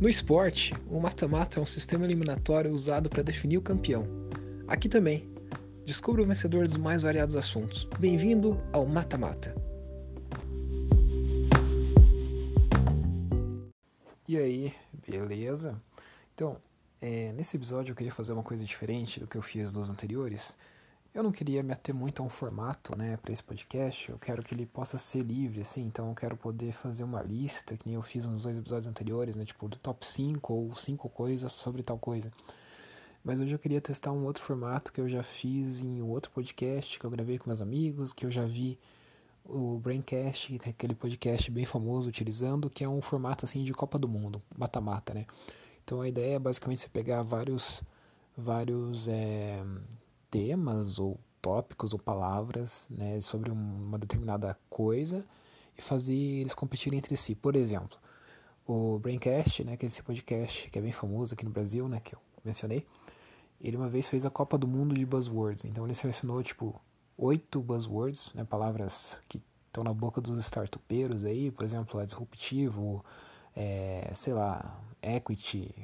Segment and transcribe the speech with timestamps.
[0.00, 4.06] No esporte, o mata-mata é um sistema eliminatório usado para definir o campeão.
[4.68, 5.28] Aqui também,
[5.84, 7.82] descubra o vencedor dos mais variados assuntos.
[7.98, 9.56] Bem-vindo ao Mata-Mata.
[14.28, 14.72] E aí,
[15.04, 15.82] beleza?
[16.32, 16.56] Então,
[17.00, 20.56] é, nesse episódio eu queria fazer uma coisa diferente do que eu fiz nos anteriores.
[21.14, 24.10] Eu não queria me ater muito a um formato, né, para esse podcast.
[24.10, 25.82] Eu quero que ele possa ser livre, assim.
[25.82, 29.34] Então eu quero poder fazer uma lista, que nem eu fiz nos dois episódios anteriores,
[29.34, 32.30] né, tipo do top 5 ou 5 coisas sobre tal coisa.
[33.24, 36.98] Mas hoje eu queria testar um outro formato que eu já fiz em outro podcast
[36.98, 38.78] que eu gravei com meus amigos, que eu já vi
[39.44, 43.98] o Braincast, é aquele podcast bem famoso utilizando, que é um formato assim de Copa
[43.98, 45.26] do Mundo, mata-mata, né?
[45.82, 47.82] Então a ideia é basicamente você pegar vários
[48.36, 49.64] vários é,
[50.30, 55.24] temas ou tópicos ou palavras né, sobre uma determinada coisa
[55.76, 57.34] e fazer eles competirem entre si.
[57.34, 57.98] Por exemplo,
[58.66, 62.00] o Braincast, né, que é esse podcast que é bem famoso aqui no Brasil, né,
[62.00, 62.86] que eu mencionei,
[63.60, 65.64] ele uma vez fez a Copa do Mundo de Buzzwords.
[65.64, 66.80] Então ele selecionou tipo
[67.16, 73.04] oito buzzwords, né, palavras que estão na boca dos startupeiros aí, por exemplo, é disruptivo,
[73.54, 75.74] é, sei lá, equity,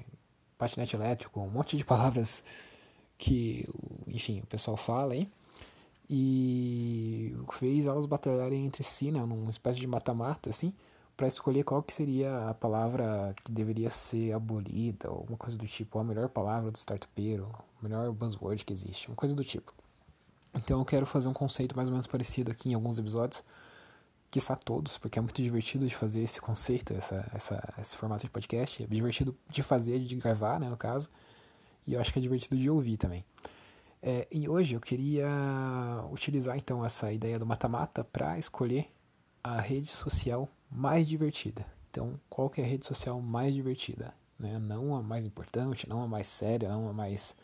[0.56, 2.44] patinete elétrico, um monte de palavras
[3.18, 3.68] que,
[4.14, 5.28] enfim, o pessoal fala aí.
[6.08, 10.72] E fez elas batalharem entre si, né, numa espécie de mata-mata, assim,
[11.16, 15.66] para escolher qual que seria a palavra que deveria ser abolida, ou alguma coisa do
[15.66, 19.72] tipo, a melhor palavra do startupeiro, o melhor buzzword que existe, uma coisa do tipo.
[20.54, 23.42] Então eu quero fazer um conceito mais ou menos parecido aqui em alguns episódios,
[24.30, 28.30] quiçá todos, porque é muito divertido de fazer esse conceito, essa, essa, esse formato de
[28.30, 31.08] podcast, é divertido de fazer, de gravar, né, no caso,
[31.86, 33.24] e eu acho que é divertido de ouvir também.
[34.06, 35.26] É, e hoje eu queria
[36.12, 38.86] utilizar então essa ideia do mata-mata para escolher
[39.42, 41.64] a rede social mais divertida.
[41.90, 44.12] Então, qual que é a rede social mais divertida?
[44.38, 44.58] Né?
[44.58, 47.34] Não a mais importante, não a mais séria, não a mais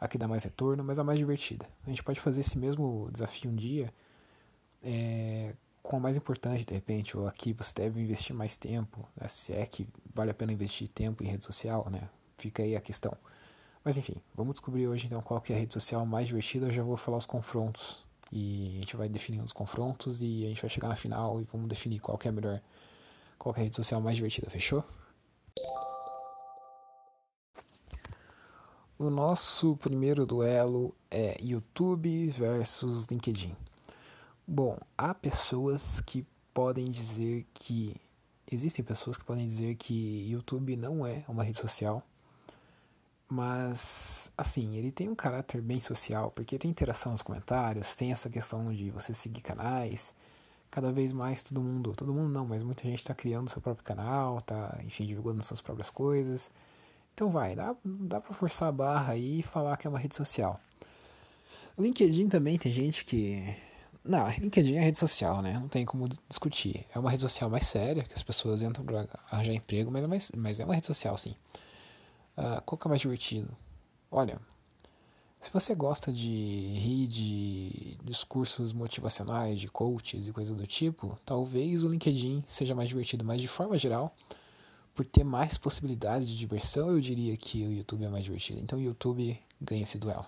[0.00, 1.68] a que dá mais retorno, mas a mais divertida.
[1.86, 3.92] A gente pode fazer esse mesmo desafio um dia
[4.82, 9.28] é, com a mais importante, de repente, ou aqui você deve investir mais tempo, né?
[9.28, 12.08] se é que vale a pena investir tempo em rede social, né?
[12.38, 13.14] Fica aí a questão.
[13.86, 16.66] Mas enfim, vamos descobrir hoje então qual que é a rede social mais divertida.
[16.66, 20.48] Eu já vou falar os confrontos e a gente vai definir os confrontos e a
[20.48, 22.60] gente vai chegar na final e vamos definir qual que é a melhor,
[23.38, 24.82] qual que é a rede social mais divertida, fechou?
[28.98, 33.54] O nosso primeiro duelo é YouTube versus LinkedIn.
[34.44, 37.94] Bom, há pessoas que podem dizer que
[38.50, 42.02] existem pessoas que podem dizer que YouTube não é uma rede social
[43.28, 48.30] mas, assim, ele tem um caráter bem social, porque tem interação nos comentários, tem essa
[48.30, 50.14] questão de você seguir canais.
[50.70, 53.84] Cada vez mais todo mundo, todo mundo não, mas muita gente está criando seu próprio
[53.84, 56.52] canal, tá, enfim, divulgando suas próprias coisas.
[57.14, 60.14] Então vai, dá, dá para forçar a barra aí e falar que é uma rede
[60.14, 60.60] social.
[61.78, 63.42] LinkedIn também tem gente que.
[64.04, 65.54] Não, LinkedIn é rede social, né?
[65.54, 66.86] Não tem como discutir.
[66.94, 70.06] É uma rede social mais séria, que as pessoas entram para arranjar emprego, mas é,
[70.06, 71.34] mais, mas é uma rede social, sim.
[72.36, 73.48] Uh, qual que é mais divertido?
[74.10, 74.40] Olha,
[75.40, 81.82] se você gosta de rir de discursos motivacionais, de coaches e coisas do tipo, talvez
[81.82, 84.14] o LinkedIn seja mais divertido, mas de forma geral,
[84.94, 88.60] por ter mais possibilidades de diversão, eu diria que o YouTube é mais divertido.
[88.60, 90.26] Então o YouTube ganha esse duelo.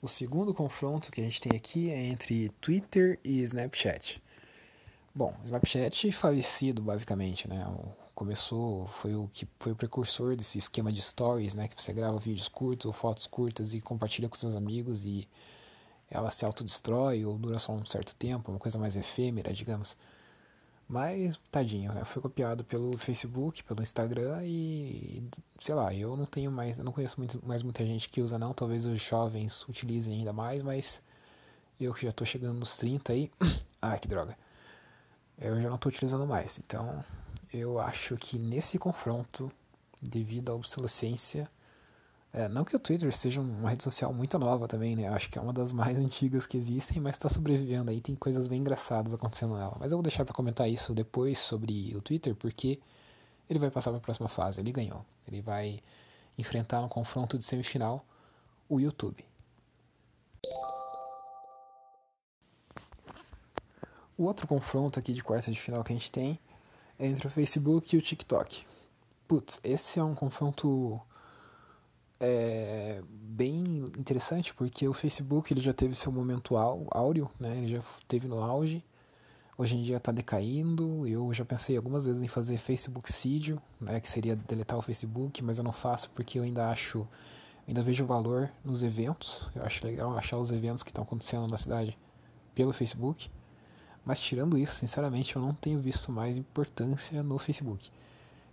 [0.00, 4.21] O segundo confronto que a gente tem aqui é entre Twitter e Snapchat.
[5.14, 7.66] Bom, Snapchat falecido basicamente, né?
[8.14, 12.18] começou, foi o que foi o precursor desse esquema de stories, né, que você grava
[12.18, 15.28] vídeos curtos ou fotos curtas e compartilha com seus amigos e
[16.10, 19.96] ela se autodestrói ou dura só um certo tempo, uma coisa mais efêmera, digamos.
[20.88, 22.04] Mas, tadinho, né?
[22.04, 25.24] Foi copiado pelo Facebook, pelo Instagram e,
[25.58, 28.38] sei lá, eu não tenho mais, eu não conheço muito, mais muita gente que usa
[28.38, 31.02] não, talvez os jovens utilizem ainda mais, mas
[31.80, 33.30] eu que já tô chegando nos 30 aí,
[33.80, 34.36] ah, que droga.
[35.42, 37.04] Eu já não tô utilizando mais, então
[37.52, 39.50] eu acho que nesse confronto,
[40.00, 41.50] devido à obsolescência,
[42.32, 45.08] é, não que o Twitter seja uma rede social muito nova também, né?
[45.08, 48.14] Eu acho que é uma das mais antigas que existem, mas está sobrevivendo aí, tem
[48.14, 49.76] coisas bem engraçadas acontecendo nela.
[49.80, 52.80] Mas eu vou deixar para comentar isso depois sobre o Twitter, porque
[53.50, 55.04] ele vai passar para a próxima fase, ele ganhou.
[55.26, 55.80] Ele vai
[56.38, 58.04] enfrentar no confronto de semifinal
[58.68, 59.24] o YouTube.
[64.22, 66.38] O outro confronto aqui de quarta de final que a gente tem
[66.96, 68.64] entre o Facebook e o TikTok.
[69.26, 71.00] Putz, esse é um confronto
[72.20, 77.58] é, bem interessante porque o Facebook ele já teve seu momento áureo, né?
[77.58, 78.84] Ele já teve no auge,
[79.58, 81.04] hoje em dia está decaindo.
[81.04, 85.42] Eu já pensei algumas vezes em fazer Facebook Sídio, né, que seria deletar o Facebook,
[85.42, 87.08] mas eu não faço porque eu ainda acho,
[87.66, 89.50] ainda vejo valor nos eventos.
[89.52, 91.98] Eu acho legal achar os eventos que estão acontecendo na cidade
[92.54, 93.28] pelo Facebook.
[94.04, 97.90] Mas tirando isso, sinceramente, eu não tenho visto mais importância no Facebook.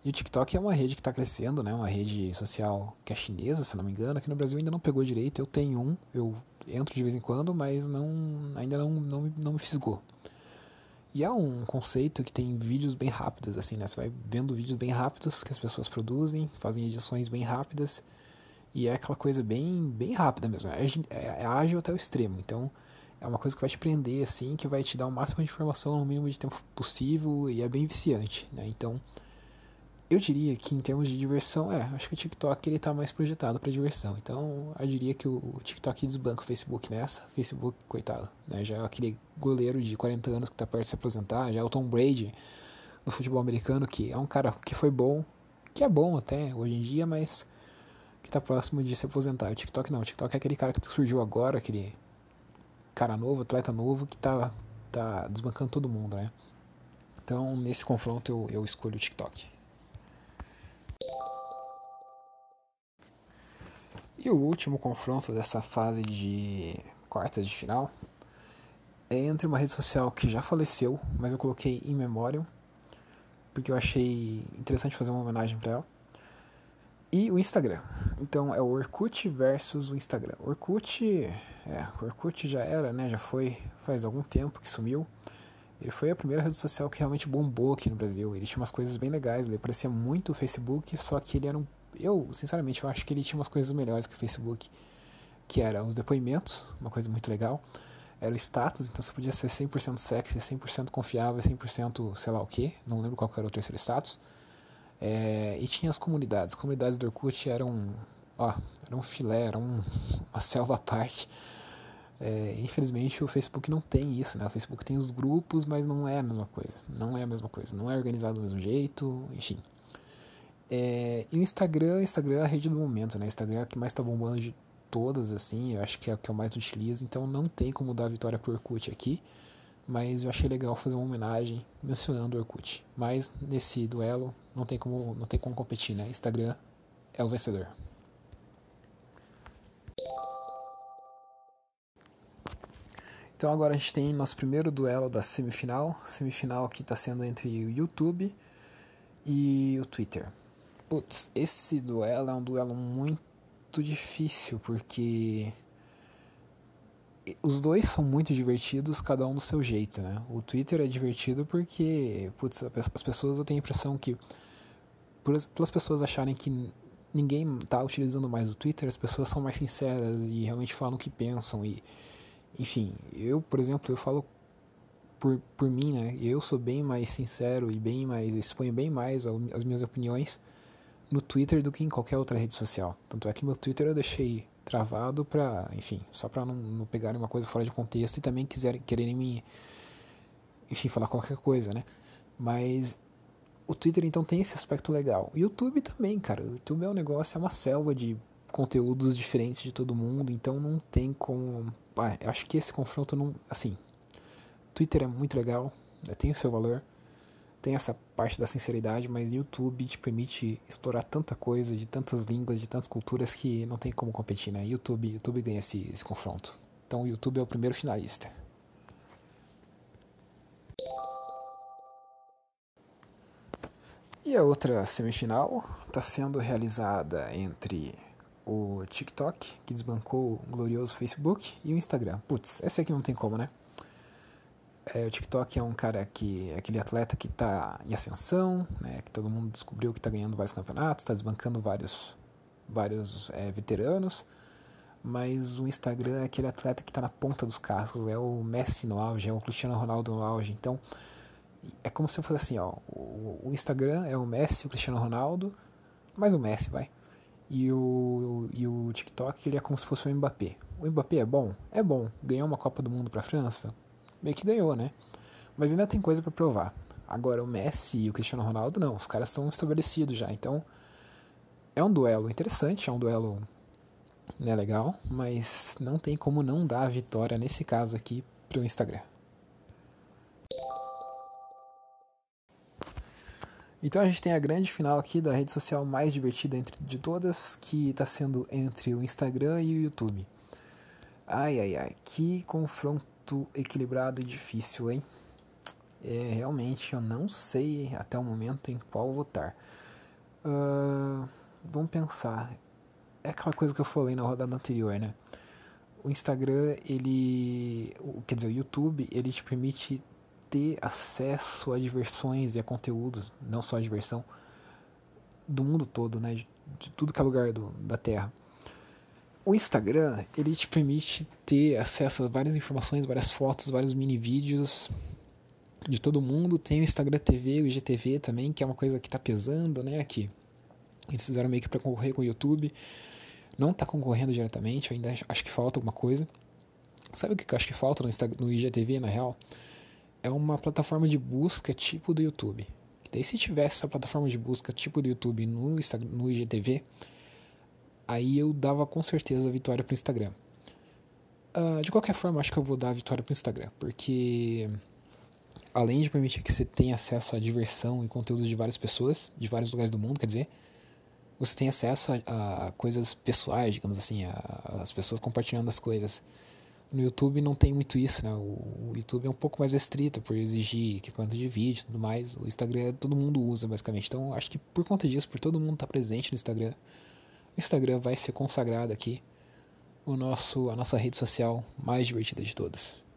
[0.04, 1.74] E o TikTok é uma rede que está crescendo, né?
[1.74, 4.18] Uma rede social que é chinesa, se não me engano.
[4.18, 5.42] Aqui no Brasil ainda não pegou direito.
[5.42, 6.36] Eu tenho um, eu
[6.68, 8.08] entro de vez em quando, mas não,
[8.56, 10.02] ainda não, não, não me fisgou.
[11.14, 13.88] E é um conceito que tem vídeos bem rápidos, assim, né?
[13.88, 18.04] Você vai vendo vídeos bem rápidos que as pessoas produzem, fazem edições bem rápidas.
[18.74, 20.70] E é aquela coisa bem, bem rápida mesmo.
[20.70, 22.38] É, é, ágil até o extremo.
[22.40, 22.70] Então,
[23.22, 25.50] é uma coisa que vai te prender, assim, que vai te dar o máximo de
[25.50, 28.66] informação no mínimo de tempo possível e é bem viciante, né?
[28.68, 29.00] Então,
[30.10, 33.12] eu diria que em termos de diversão, é, acho que o TikTok ele tá mais
[33.12, 34.18] projetado para diversão.
[34.18, 37.22] Então, eu diria que o TikTok desbanca o Facebook nessa.
[37.36, 38.66] Facebook, coitado, né?
[38.66, 41.64] Já é aquele goleiro de 40 anos que tá perto de se aposentar, já é
[41.64, 42.34] o Tom Brady
[43.06, 45.24] no futebol americano, que é um cara que foi bom,
[45.74, 47.46] que é bom até hoje em dia, mas
[48.24, 49.52] que tá próximo de se aposentar.
[49.52, 51.94] O TikTok não, o TikTok é aquele cara que surgiu agora, aquele
[52.94, 54.52] cara novo, atleta novo, que tá,
[54.92, 56.32] tá desbancando todo mundo, né?
[57.24, 59.46] Então, nesse confronto, eu, eu escolho o TikTok.
[64.18, 66.76] E o último confronto dessa fase de
[67.10, 67.90] quartas de final
[69.10, 72.46] é entre uma rede social que já faleceu, mas eu coloquei em memória,
[73.54, 75.88] porque eu achei interessante fazer uma homenagem para ela,
[77.12, 77.82] e o Instagram.
[78.20, 80.36] Então é o Orkut versus o Instagram.
[80.40, 81.32] Orkut,
[81.70, 83.10] é, o Orkut já era, né?
[83.10, 85.06] Já foi faz algum tempo que sumiu.
[85.82, 88.36] Ele foi a primeira rede social que realmente bombou aqui no Brasil.
[88.36, 91.58] Ele tinha umas coisas bem legais, ele parecia muito o Facebook, só que ele era
[91.58, 91.66] um
[91.98, 94.70] eu, sinceramente, eu acho que ele tinha umas coisas melhores que o Facebook,
[95.48, 97.62] que eram os depoimentos, uma coisa muito legal,
[98.22, 102.46] era o status, então você podia ser 100% sexy, 100% confiável, 100% sei lá o
[102.46, 104.20] que, não lembro qual era o terceiro status.
[105.02, 107.94] É, e tinha as comunidades, as comunidades do Orkut eram,
[108.38, 108.54] ó,
[108.86, 109.82] era um filé, era um,
[110.34, 111.30] uma selva à parte.
[112.20, 114.46] É, infelizmente o Facebook não tem isso, né?
[114.46, 116.78] O Facebook tem os grupos, mas não é a mesma coisa.
[116.88, 117.76] Não é a mesma coisa.
[117.76, 119.58] Não é organizado do mesmo jeito, enfim.
[120.70, 123.26] É, e o Instagram, Instagram é a rede do momento, né?
[123.26, 124.54] Instagram é a que mais tá bombando de
[124.92, 127.94] todas, assim, eu acho que é a que eu mais utilizo, então não tem como
[127.94, 129.22] dar a vitória pro Orkut aqui,
[129.88, 132.86] mas eu achei legal fazer uma homenagem mencionando o Orkut.
[132.96, 136.08] Mas nesse duelo não tem como, não tem como competir, né?
[136.08, 136.56] Instagram
[137.14, 137.68] é o vencedor.
[143.40, 147.48] Então agora a gente tem nosso primeiro duelo da semifinal, semifinal que está sendo entre
[147.48, 148.36] o YouTube
[149.26, 150.28] e o Twitter.
[150.90, 155.54] Putz, esse duelo é um duelo muito difícil, porque
[157.42, 160.22] os dois são muito divertidos, cada um do seu jeito, né?
[160.30, 164.18] O Twitter é divertido porque, putz, as pessoas, eu tenho a impressão que,
[165.24, 166.74] pelas pessoas acharem que
[167.14, 170.98] ninguém tá utilizando mais o Twitter, as pessoas são mais sinceras e realmente falam o
[170.98, 171.82] que pensam e,
[172.58, 174.26] enfim, eu, por exemplo, eu falo
[175.20, 176.18] por, por mim, né?
[176.22, 180.40] Eu sou bem mais sincero e bem mais, exponho bem mais as minhas opiniões
[181.12, 182.98] no Twitter do que em qualquer outra rede social.
[183.08, 187.20] Tanto é que meu Twitter eu deixei travado para, enfim, só para não, não pegarem
[187.20, 189.44] uma coisa fora de contexto e também quiserem quererem me,
[190.70, 191.84] enfim, falar qualquer coisa, né?
[192.38, 193.00] Mas
[193.68, 195.32] o Twitter então tem esse aspecto legal.
[195.34, 196.44] O YouTube também, cara.
[196.44, 198.18] O YouTube é um negócio, é uma selva de
[198.52, 201.74] conteúdos diferentes de todo mundo, então não tem como.
[202.00, 203.34] Ah, eu acho que esse confronto não.
[203.50, 203.78] Assim.
[204.74, 205.74] Twitter é muito legal,
[206.08, 206.82] né, tem o seu valor
[207.62, 212.60] tem essa parte da sinceridade, mas YouTube te permite explorar tanta coisa, de tantas línguas,
[212.60, 214.66] de tantas culturas que não tem como competir, né?
[214.66, 216.58] YouTube, YouTube ganha esse, esse confronto.
[216.88, 218.32] Então o YouTube é o primeiro finalista.
[224.26, 227.96] E a outra semifinal está sendo realizada entre
[228.50, 232.20] o TikTok, que desbancou o glorioso Facebook, e o Instagram.
[232.28, 233.50] Putz, essa aqui não tem como, né?
[234.88, 239.02] É, o TikTok é um cara que é aquele atleta que está em ascensão, né,
[239.04, 242.18] que todo mundo descobriu que está ganhando vários campeonatos, está desbancando vários,
[242.68, 244.26] vários é, veteranos,
[245.04, 248.88] mas o Instagram é aquele atleta que está na ponta dos cascos, é o Messi
[248.88, 250.80] no auge, é o Cristiano Ronaldo no auge, então
[251.84, 255.00] é como se eu fosse assim, ó, o, o Instagram é o Messi, o Cristiano
[255.00, 255.54] Ronaldo,
[256.18, 256.90] mais o Messi, vai,
[257.50, 260.58] e o, e o TikTok ele é como se fosse o Mbappé.
[260.80, 261.54] O Mbappé é bom?
[261.72, 262.10] É bom.
[262.24, 263.74] Ganhou uma Copa do Mundo para a França?
[264.22, 264.92] meio que ganhou, né?
[265.58, 266.74] Mas ainda tem coisa para provar.
[267.08, 270.32] Agora o Messi e o Cristiano Ronaldo não, os caras estão estabelecidos já.
[270.32, 270.64] Então
[271.76, 273.42] é um duelo interessante, é um duelo
[274.40, 279.02] né, legal, mas não tem como não dar a vitória nesse caso aqui pro Instagram.
[283.82, 286.98] Então a gente tem a grande final aqui da rede social mais divertida entre, de
[286.98, 290.28] todas, que está sendo entre o Instagram e o YouTube.
[291.26, 295.02] Ai, ai, ai, que confronto equilibrado e difícil, hein?
[296.04, 299.56] É, realmente eu não sei até o momento em qual votar.
[300.44, 301.28] Uh,
[301.64, 302.52] vamos pensar.
[303.24, 305.14] É aquela coisa que eu falei na rodada anterior, né?
[306.04, 307.94] O Instagram, ele.
[308.26, 310.02] Quer dizer, o YouTube, ele te permite
[310.50, 314.24] ter acesso a diversões e a conteúdos, não só a diversão,
[315.48, 316.34] do mundo todo, né?
[316.34, 316.48] De,
[316.80, 318.32] de tudo que é lugar do, da Terra.
[319.46, 324.92] O Instagram, ele te permite ter acesso a várias informações, várias fotos, vários mini vídeos
[325.88, 326.60] de todo mundo.
[326.60, 330.00] Tem o Instagram TV, o IGTV também, que é uma coisa que está pesando, né?
[330.00, 330.30] Aqui.
[331.08, 332.72] Eles fizeram meio que para concorrer com o YouTube.
[333.58, 336.28] Não está concorrendo diretamente, ainda acho que falta alguma coisa.
[337.14, 339.36] Sabe o que eu acho que falta no, Instagram, no IGTV, na real?
[340.22, 342.68] É uma plataforma de busca tipo do YouTube.
[343.12, 345.76] Daí se tivesse essa plataforma de busca tipo do YouTube no,
[346.12, 346.84] no IGTV,
[348.08, 350.32] aí eu dava com certeza a vitória pro Instagram.
[351.56, 354.70] Uh, de qualquer forma, acho que eu vou dar a vitória pro Instagram, porque
[355.74, 359.48] além de permitir que você tenha acesso à diversão e conteúdos de várias pessoas, de
[359.48, 360.48] vários lugares do mundo, quer dizer,
[361.40, 366.24] você tem acesso a, a coisas pessoais, digamos assim, a, as pessoas compartilhando as coisas.
[366.92, 368.34] No YouTube não tem muito isso, né?
[368.34, 372.00] O, o YouTube é um pouco mais restrito por exigir equipamento de vídeo e tudo
[372.00, 372.36] mais.
[372.36, 374.08] O Instagram todo mundo usa, basicamente.
[374.08, 376.74] Então, acho que por conta disso, por todo mundo estar tá presente no Instagram,
[377.56, 379.22] o Instagram vai ser consagrado aqui
[380.06, 383.09] o nosso, a nossa rede social mais divertida de todas.